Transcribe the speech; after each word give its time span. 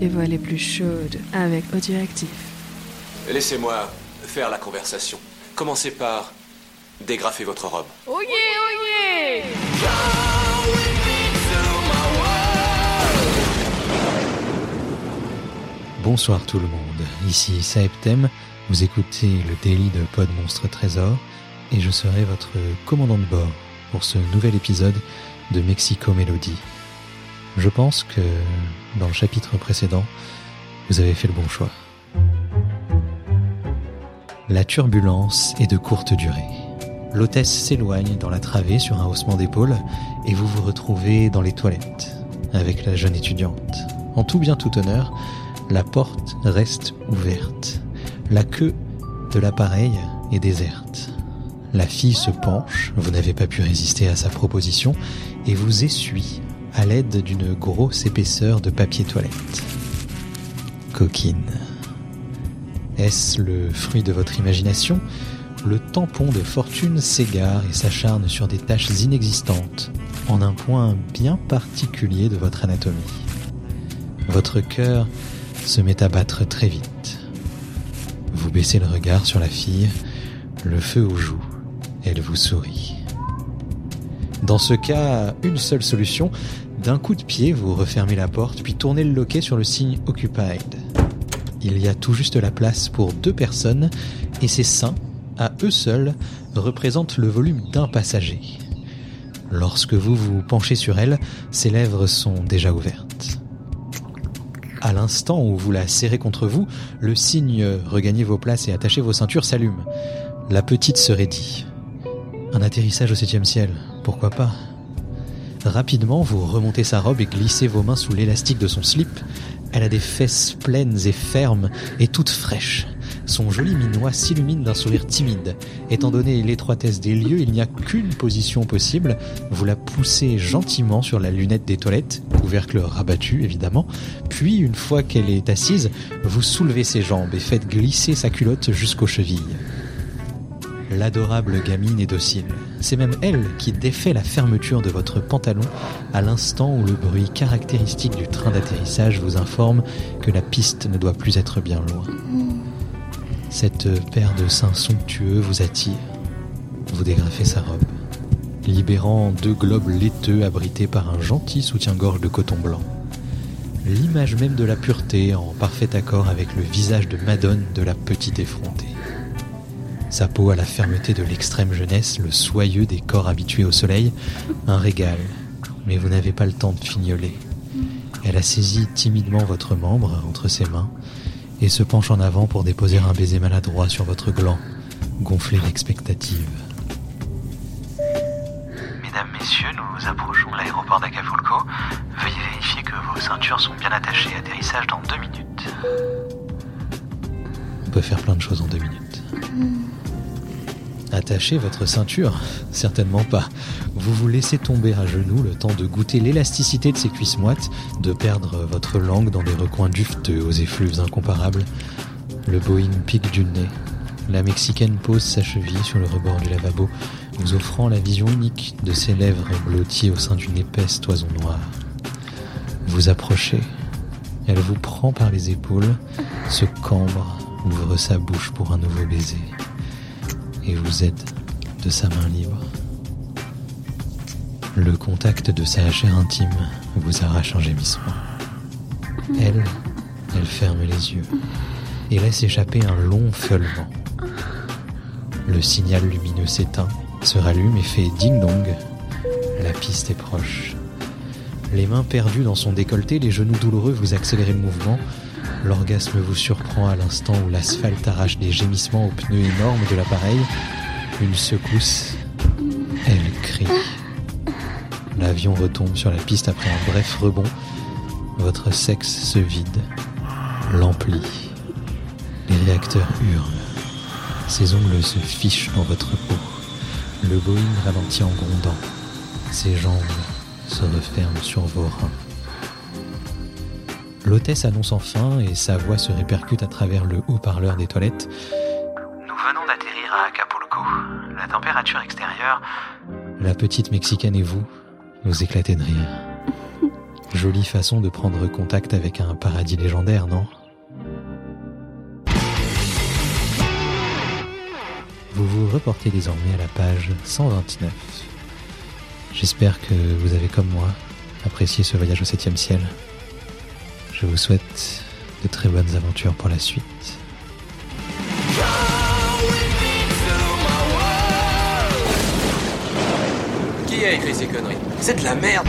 les 0.00 0.08
voix 0.08 0.24
les 0.24 0.38
plus 0.38 0.58
chaudes 0.58 1.20
avec 1.32 1.64
Audioactif. 1.74 2.30
Laissez-moi 3.30 3.92
faire 4.22 4.48
la 4.48 4.56
conversation. 4.56 5.18
Commencez 5.54 5.90
par 5.90 6.32
dégrafer 7.06 7.44
votre 7.44 7.66
robe. 7.66 7.86
Oh 8.06 8.20
yeah, 8.22 8.30
oh 8.30 9.42
yeah 9.84 9.90
Bonsoir 16.02 16.44
tout 16.46 16.58
le 16.58 16.66
monde, 16.66 17.06
ici 17.28 17.62
Saeptem, 17.62 18.30
vous 18.70 18.82
écoutez 18.82 19.28
le 19.46 19.54
Daily 19.62 19.90
de 19.90 20.02
Pod 20.12 20.28
Monstre 20.40 20.66
Trésor 20.66 21.14
et 21.72 21.80
je 21.80 21.90
serai 21.90 22.24
votre 22.24 22.48
commandant 22.86 23.18
de 23.18 23.24
bord 23.24 23.52
pour 23.92 24.02
ce 24.02 24.16
nouvel 24.32 24.54
épisode 24.54 24.98
de 25.50 25.60
Mexico 25.60 26.14
Melody. 26.14 26.56
Je 27.58 27.68
pense 27.68 28.02
que 28.04 28.22
dans 28.98 29.06
le 29.06 29.12
chapitre 29.12 29.56
précédent, 29.56 30.04
vous 30.88 31.00
avez 31.00 31.14
fait 31.14 31.28
le 31.28 31.34
bon 31.34 31.48
choix. 31.48 31.70
La 34.48 34.64
turbulence 34.64 35.54
est 35.60 35.70
de 35.70 35.76
courte 35.76 36.12
durée. 36.14 36.48
L'hôtesse 37.14 37.52
s'éloigne 37.52 38.16
dans 38.16 38.30
la 38.30 38.40
travée 38.40 38.78
sur 38.78 39.00
un 39.00 39.06
haussement 39.06 39.36
d'épaule 39.36 39.76
et 40.26 40.34
vous 40.34 40.46
vous 40.46 40.62
retrouvez 40.62 41.30
dans 41.30 41.42
les 41.42 41.52
toilettes 41.52 42.16
avec 42.52 42.84
la 42.84 42.96
jeune 42.96 43.14
étudiante. 43.14 43.76
En 44.16 44.24
tout 44.24 44.38
bien 44.38 44.56
tout 44.56 44.76
honneur, 44.78 45.12
la 45.70 45.84
porte 45.84 46.36
reste 46.44 46.94
ouverte. 47.08 47.80
La 48.30 48.42
queue 48.42 48.74
de 49.32 49.38
l'appareil 49.38 49.92
est 50.32 50.40
déserte. 50.40 51.10
La 51.72 51.86
fille 51.86 52.14
se 52.14 52.30
penche, 52.30 52.92
vous 52.96 53.12
n'avez 53.12 53.32
pas 53.32 53.46
pu 53.46 53.62
résister 53.62 54.08
à 54.08 54.16
sa 54.16 54.28
proposition, 54.28 54.92
et 55.46 55.54
vous 55.54 55.84
essuie 55.84 56.40
à 56.74 56.86
l'aide 56.86 57.22
d'une 57.22 57.54
grosse 57.54 58.06
épaisseur 58.06 58.60
de 58.60 58.70
papier 58.70 59.04
toilette. 59.04 59.62
Coquine. 60.92 61.52
Est-ce 62.98 63.40
le 63.40 63.70
fruit 63.70 64.02
de 64.02 64.12
votre 64.12 64.38
imagination? 64.38 65.00
Le 65.66 65.78
tampon 65.78 66.26
de 66.26 66.40
fortune 66.40 67.00
s'égare 67.00 67.62
et 67.68 67.72
s'acharne 67.72 68.28
sur 68.28 68.48
des 68.48 68.58
taches 68.58 68.90
inexistantes, 69.02 69.90
en 70.28 70.42
un 70.42 70.52
point 70.52 70.96
bien 71.12 71.38
particulier 71.48 72.28
de 72.28 72.36
votre 72.36 72.64
anatomie. 72.64 72.96
Votre 74.28 74.60
cœur 74.60 75.06
se 75.64 75.80
met 75.80 76.02
à 76.02 76.08
battre 76.08 76.46
très 76.46 76.68
vite. 76.68 77.18
Vous 78.32 78.50
baissez 78.50 78.78
le 78.78 78.86
regard 78.86 79.26
sur 79.26 79.40
la 79.40 79.48
fille, 79.48 79.88
le 80.64 80.80
feu 80.80 81.06
aux 81.06 81.16
joues, 81.16 81.44
elle 82.04 82.20
vous 82.20 82.36
sourit. 82.36 82.99
Dans 84.50 84.58
ce 84.58 84.74
cas, 84.74 85.32
une 85.44 85.58
seule 85.58 85.80
solution, 85.80 86.32
d'un 86.82 86.98
coup 86.98 87.14
de 87.14 87.22
pied, 87.22 87.52
vous 87.52 87.72
refermez 87.72 88.16
la 88.16 88.26
porte, 88.26 88.64
puis 88.64 88.74
tournez 88.74 89.04
le 89.04 89.12
loquet 89.12 89.40
sur 89.40 89.56
le 89.56 89.62
signe 89.62 90.00
Occupied. 90.08 90.58
Il 91.62 91.78
y 91.78 91.86
a 91.86 91.94
tout 91.94 92.14
juste 92.14 92.34
la 92.34 92.50
place 92.50 92.88
pour 92.88 93.12
deux 93.12 93.32
personnes, 93.32 93.90
et 94.42 94.48
ces 94.48 94.64
seins, 94.64 94.96
à 95.38 95.52
eux 95.62 95.70
seuls, 95.70 96.14
représentent 96.56 97.16
le 97.16 97.28
volume 97.28 97.62
d'un 97.70 97.86
passager. 97.86 98.40
Lorsque 99.52 99.94
vous 99.94 100.16
vous 100.16 100.42
penchez 100.42 100.74
sur 100.74 100.98
elle, 100.98 101.20
ses 101.52 101.70
lèvres 101.70 102.08
sont 102.08 102.42
déjà 102.42 102.72
ouvertes. 102.72 103.38
À 104.80 104.92
l'instant 104.92 105.40
où 105.40 105.56
vous 105.56 105.70
la 105.70 105.86
serrez 105.86 106.18
contre 106.18 106.48
vous, 106.48 106.66
le 106.98 107.14
signe 107.14 107.64
Regagnez 107.86 108.24
vos 108.24 108.36
places 108.36 108.66
et 108.66 108.72
attachez 108.72 109.00
vos 109.00 109.12
ceintures 109.12 109.44
s'allume. 109.44 109.84
La 110.50 110.62
petite 110.62 110.96
se 110.96 111.12
raidit. 111.12 111.66
Un 112.52 112.62
atterrissage 112.62 113.12
au 113.12 113.14
septième 113.14 113.44
ciel, 113.44 113.70
pourquoi 114.02 114.30
pas? 114.30 114.50
Rapidement, 115.64 116.22
vous 116.22 116.44
remontez 116.44 116.82
sa 116.82 117.00
robe 117.00 117.20
et 117.20 117.26
glissez 117.26 117.68
vos 117.68 117.84
mains 117.84 117.94
sous 117.94 118.12
l'élastique 118.12 118.58
de 118.58 118.66
son 118.66 118.82
slip. 118.82 119.08
Elle 119.72 119.84
a 119.84 119.88
des 119.88 120.00
fesses 120.00 120.56
pleines 120.58 120.98
et 121.06 121.12
fermes 121.12 121.70
et 122.00 122.08
toutes 122.08 122.30
fraîches. 122.30 122.88
Son 123.24 123.52
joli 123.52 123.76
minois 123.76 124.12
s'illumine 124.12 124.64
d'un 124.64 124.74
sourire 124.74 125.06
timide. 125.06 125.54
Étant 125.90 126.10
donné 126.10 126.42
l'étroitesse 126.42 126.98
des 126.98 127.14
lieux, 127.14 127.40
il 127.40 127.52
n'y 127.52 127.60
a 127.60 127.66
qu'une 127.66 128.08
position 128.08 128.64
possible. 128.64 129.16
Vous 129.52 129.64
la 129.64 129.76
poussez 129.76 130.36
gentiment 130.38 131.02
sur 131.02 131.20
la 131.20 131.30
lunette 131.30 131.64
des 131.64 131.76
toilettes, 131.76 132.22
couvercle 132.40 132.78
rabattu 132.78 133.44
évidemment, 133.44 133.86
puis 134.28 134.56
une 134.56 134.74
fois 134.74 135.04
qu'elle 135.04 135.30
est 135.30 135.48
assise, 135.50 135.90
vous 136.24 136.42
soulevez 136.42 136.82
ses 136.82 137.02
jambes 137.02 137.32
et 137.32 137.38
faites 137.38 137.68
glisser 137.68 138.16
sa 138.16 138.28
culotte 138.28 138.72
jusqu'aux 138.72 139.06
chevilles. 139.06 139.38
L'adorable 140.90 141.62
gamine 141.62 142.00
est 142.00 142.06
docile. 142.06 142.46
C'est 142.80 142.96
même 142.96 143.14
elle 143.22 143.44
qui 143.58 143.70
défait 143.70 144.12
la 144.12 144.24
fermeture 144.24 144.82
de 144.82 144.90
votre 144.90 145.20
pantalon 145.20 145.62
à 146.12 146.20
l'instant 146.20 146.74
où 146.74 146.84
le 146.84 146.94
bruit 146.94 147.30
caractéristique 147.32 148.16
du 148.16 148.26
train 148.26 148.50
d'atterrissage 148.50 149.20
vous 149.20 149.36
informe 149.36 149.84
que 150.20 150.32
la 150.32 150.42
piste 150.42 150.88
ne 150.90 150.98
doit 150.98 151.12
plus 151.12 151.36
être 151.36 151.60
bien 151.60 151.80
loin. 151.80 152.02
Cette 153.50 153.88
paire 154.10 154.34
de 154.34 154.48
seins 154.48 154.74
somptueux 154.74 155.38
vous 155.38 155.62
attire. 155.62 155.94
Vous 156.92 157.04
dégrafez 157.04 157.44
sa 157.44 157.60
robe, 157.60 157.84
libérant 158.66 159.30
deux 159.30 159.54
globes 159.54 159.88
laiteux 159.88 160.44
abrités 160.44 160.88
par 160.88 161.14
un 161.14 161.20
gentil 161.20 161.62
soutien-gorge 161.62 162.20
de 162.20 162.28
coton 162.28 162.56
blanc. 162.56 162.82
L'image 163.86 164.34
même 164.34 164.56
de 164.56 164.64
la 164.64 164.74
pureté 164.74 165.36
en 165.36 165.54
parfait 165.58 165.94
accord 165.94 166.28
avec 166.28 166.54
le 166.56 166.62
visage 166.62 167.08
de 167.08 167.16
Madone 167.16 167.64
de 167.76 167.82
la 167.82 167.94
petite 167.94 168.40
effrontée. 168.40 168.86
Sa 170.10 170.26
peau 170.26 170.50
a 170.50 170.56
la 170.56 170.64
fermeté 170.64 171.14
de 171.14 171.22
l'extrême 171.22 171.72
jeunesse, 171.72 172.18
le 172.18 172.32
soyeux 172.32 172.84
des 172.84 173.00
corps 173.00 173.28
habitués 173.28 173.64
au 173.64 173.70
soleil, 173.70 174.12
un 174.66 174.76
régal, 174.76 175.18
mais 175.86 175.98
vous 175.98 176.08
n'avez 176.08 176.32
pas 176.32 176.46
le 176.46 176.52
temps 176.52 176.72
de 176.72 176.84
fignoler. 176.84 177.38
Elle 178.24 178.36
a 178.36 178.42
saisi 178.42 178.88
timidement 178.94 179.38
votre 179.44 179.76
membre 179.76 180.22
entre 180.28 180.48
ses 180.48 180.64
mains 180.66 180.90
et 181.62 181.68
se 181.68 181.84
penche 181.84 182.10
en 182.10 182.18
avant 182.18 182.46
pour 182.46 182.64
déposer 182.64 182.98
un 182.98 183.12
baiser 183.12 183.38
maladroit 183.38 183.88
sur 183.88 184.04
votre 184.04 184.32
gland, 184.32 184.58
gonflé 185.20 185.58
d'expectative. 185.60 186.48
Mesdames, 189.02 189.28
Messieurs, 189.38 189.68
nous 189.76 190.08
approchons 190.08 190.50
de 190.50 190.56
l'aéroport 190.56 190.98
d'Acapulco. 190.98 191.54
Veuillez 192.18 192.50
vérifier 192.50 192.82
que 192.82 192.92
vos 193.14 193.20
ceintures 193.20 193.60
sont 193.60 193.74
bien 193.78 193.90
attachées. 193.90 194.30
Atterrissage 194.36 194.86
dans 194.88 195.00
deux 195.08 195.20
minutes. 195.20 195.74
On 197.86 197.90
peut 197.90 198.00
faire 198.00 198.18
plein 198.18 198.34
de 198.34 198.42
choses 198.42 198.60
en 198.60 198.66
deux 198.66 198.78
minutes. 198.78 199.22
Attachez 201.12 201.58
votre 201.58 201.86
ceinture 201.86 202.40
Certainement 202.70 203.24
pas. 203.24 203.48
Vous 203.96 204.14
vous 204.14 204.28
laissez 204.28 204.58
tomber 204.58 204.94
à 204.94 205.06
genoux 205.06 205.42
le 205.42 205.50
temps 205.50 205.74
de 205.76 205.86
goûter 205.86 206.20
l'élasticité 206.20 206.92
de 206.92 206.96
ses 206.96 207.08
cuisses 207.08 207.38
moites, 207.38 207.68
de 208.00 208.12
perdre 208.12 208.64
votre 208.70 208.98
langue 208.98 209.30
dans 209.30 209.42
des 209.42 209.54
recoins 209.54 209.88
dufteux 209.88 210.40
aux 210.40 210.52
effluves 210.52 211.00
incomparables. 211.00 211.64
Le 212.46 212.60
Boeing 212.60 212.90
pique 213.06 213.30
du 213.32 213.44
nez. 213.44 213.68
La 214.28 214.44
Mexicaine 214.44 214.98
pose 215.02 215.22
sa 215.22 215.42
cheville 215.42 215.82
sur 215.82 215.98
le 215.98 216.06
rebord 216.06 216.36
du 216.36 216.48
lavabo, 216.48 216.88
vous 217.38 217.54
offrant 217.54 217.88
la 217.88 217.98
vision 217.98 218.26
unique 218.28 218.76
de 218.84 218.92
ses 218.92 219.14
lèvres 219.14 219.48
blotties 219.66 220.10
au 220.10 220.16
sein 220.16 220.36
d'une 220.36 220.58
épaisse 220.58 221.00
toison 221.00 221.26
noire. 221.40 221.58
Vous 222.86 223.08
approchez. 223.08 223.60
Elle 224.46 224.60
vous 224.60 224.74
prend 224.74 225.12
par 225.12 225.30
les 225.30 225.50
épaules, 225.50 225.96
se 226.48 226.66
cambre, 226.82 227.38
ouvre 227.66 227.96
sa 227.96 228.18
bouche 228.18 228.52
pour 228.52 228.72
un 228.72 228.78
nouveau 228.78 229.06
baiser 229.06 229.38
vous 230.74 231.04
aide 231.04 231.20
de 231.84 231.90
sa 231.90 232.08
main 232.08 232.28
libre. 232.32 232.58
Le 234.76 234.96
contact 234.96 235.50
de 235.50 235.64
sa 235.64 235.90
chair 235.90 236.16
intime 236.16 236.50
vous 236.96 237.24
arrache 237.24 237.56
un 237.56 237.60
gémissement. 237.60 238.12
Elle, 239.40 239.64
elle 240.36 240.46
ferme 240.46 240.80
les 240.82 241.14
yeux 241.14 241.24
et 242.10 242.18
laisse 242.18 242.42
échapper 242.42 242.80
un 242.84 242.96
long 242.96 243.32
feulement. 243.32 243.88
Le 245.46 245.60
signal 245.60 246.02
lumineux 246.08 246.46
s'éteint, 246.46 246.88
se 247.22 247.38
rallume 247.38 247.76
et 247.76 247.82
fait 247.82 248.08
ding-dong. 248.18 248.66
La 249.62 249.72
piste 249.72 250.10
est 250.10 250.14
proche. 250.14 250.76
Les 251.72 251.86
mains 251.86 252.04
perdues 252.04 252.42
dans 252.42 252.54
son 252.54 252.72
décolleté, 252.72 253.18
les 253.18 253.30
genoux 253.30 253.58
douloureux, 253.60 253.92
vous 253.92 254.14
accélérez 254.14 254.52
le 254.52 254.58
mouvement. 254.58 254.98
L'orgasme 255.64 256.18
vous 256.20 256.34
surprend 256.34 256.88
à 256.88 256.96
l'instant 256.96 257.34
où 257.46 257.50
l'asphalte 257.50 258.08
arrache 258.08 258.38
des 258.38 258.50
gémissements 258.50 259.06
aux 259.06 259.10
pneus 259.10 259.44
énormes 259.44 259.84
de 259.90 259.96
l'appareil. 259.96 260.38
Une 261.20 261.34
secousse. 261.34 262.14
Elle 263.06 263.32
crie. 263.42 263.66
L'avion 265.18 265.54
retombe 265.54 265.94
sur 265.96 266.10
la 266.10 266.16
piste 266.16 266.48
après 266.48 266.70
un 266.70 266.90
bref 266.90 267.18
rebond. 267.20 267.44
Votre 268.38 268.72
sexe 268.72 269.08
se 269.08 269.38
vide, 269.38 269.82
l'emplit. 270.72 271.50
Les 272.48 272.56
réacteurs 272.64 273.08
hurlent. 273.22 273.44
Ses 274.48 274.74
ongles 274.74 275.02
se 275.02 275.18
fichent 275.18 275.70
dans 275.76 275.82
votre 275.82 276.10
peau. 276.10 276.36
Le 277.28 277.36
Boeing 277.38 277.60
ralentit 277.84 278.22
en 278.22 278.30
grondant. 278.30 278.76
Ses 279.52 279.76
jambes 279.76 280.00
se 280.68 280.82
referment 280.84 281.42
sur 281.42 281.60
vos 281.62 281.82
reins. 281.82 282.29
L'hôtesse 284.24 284.64
annonce 284.64 284.92
enfin 284.92 285.40
et 285.40 285.54
sa 285.54 285.76
voix 285.76 285.96
se 285.96 286.12
répercute 286.12 286.62
à 286.62 286.66
travers 286.66 287.04
le 287.04 287.22
haut-parleur 287.26 287.76
des 287.76 287.86
toilettes. 287.86 288.28
Nous 289.26 289.34
venons 289.34 289.66
d'atterrir 289.66 290.12
à 290.12 290.28
Acapulco. 290.28 290.80
La 291.36 291.48
température 291.48 292.00
extérieure. 292.00 292.60
La 293.40 293.54
petite 293.54 293.90
Mexicaine 293.90 294.36
et 294.36 294.42
vous, 294.42 294.62
vous 295.24 295.42
éclatez 295.42 295.74
de 295.74 295.82
rire. 295.82 296.08
Jolie 297.34 297.64
façon 297.64 298.00
de 298.00 298.10
prendre 298.10 298.46
contact 298.46 298.92
avec 298.92 299.20
un 299.20 299.34
paradis 299.34 299.76
légendaire, 299.76 300.26
non? 300.26 300.46
Vous 305.32 305.46
vous 305.46 305.68
reportez 305.72 306.10
désormais 306.10 306.54
à 306.54 306.58
la 306.58 306.68
page 306.68 307.10
129. 307.24 307.90
J'espère 309.32 309.80
que 309.80 309.94
vous 309.94 310.34
avez 310.34 310.48
comme 310.48 310.68
moi 310.68 310.88
apprécié 311.46 311.82
ce 311.82 311.96
voyage 311.96 312.20
au 312.20 312.26
septième 312.26 312.58
ciel. 312.58 312.80
Je 314.20 314.26
vous 314.26 314.36
souhaite 314.36 315.02
de 315.42 315.48
très 315.48 315.70
bonnes 315.70 315.96
aventures 315.96 316.34
pour 316.34 316.50
la 316.50 316.58
suite. 316.58 316.84
Qui 323.86 324.04
a 324.04 324.12
écrit 324.12 324.34
ces 324.34 324.46
conneries? 324.46 324.76
C'est 325.00 325.18
de 325.18 325.24
la 325.24 325.34
merde 325.34 325.66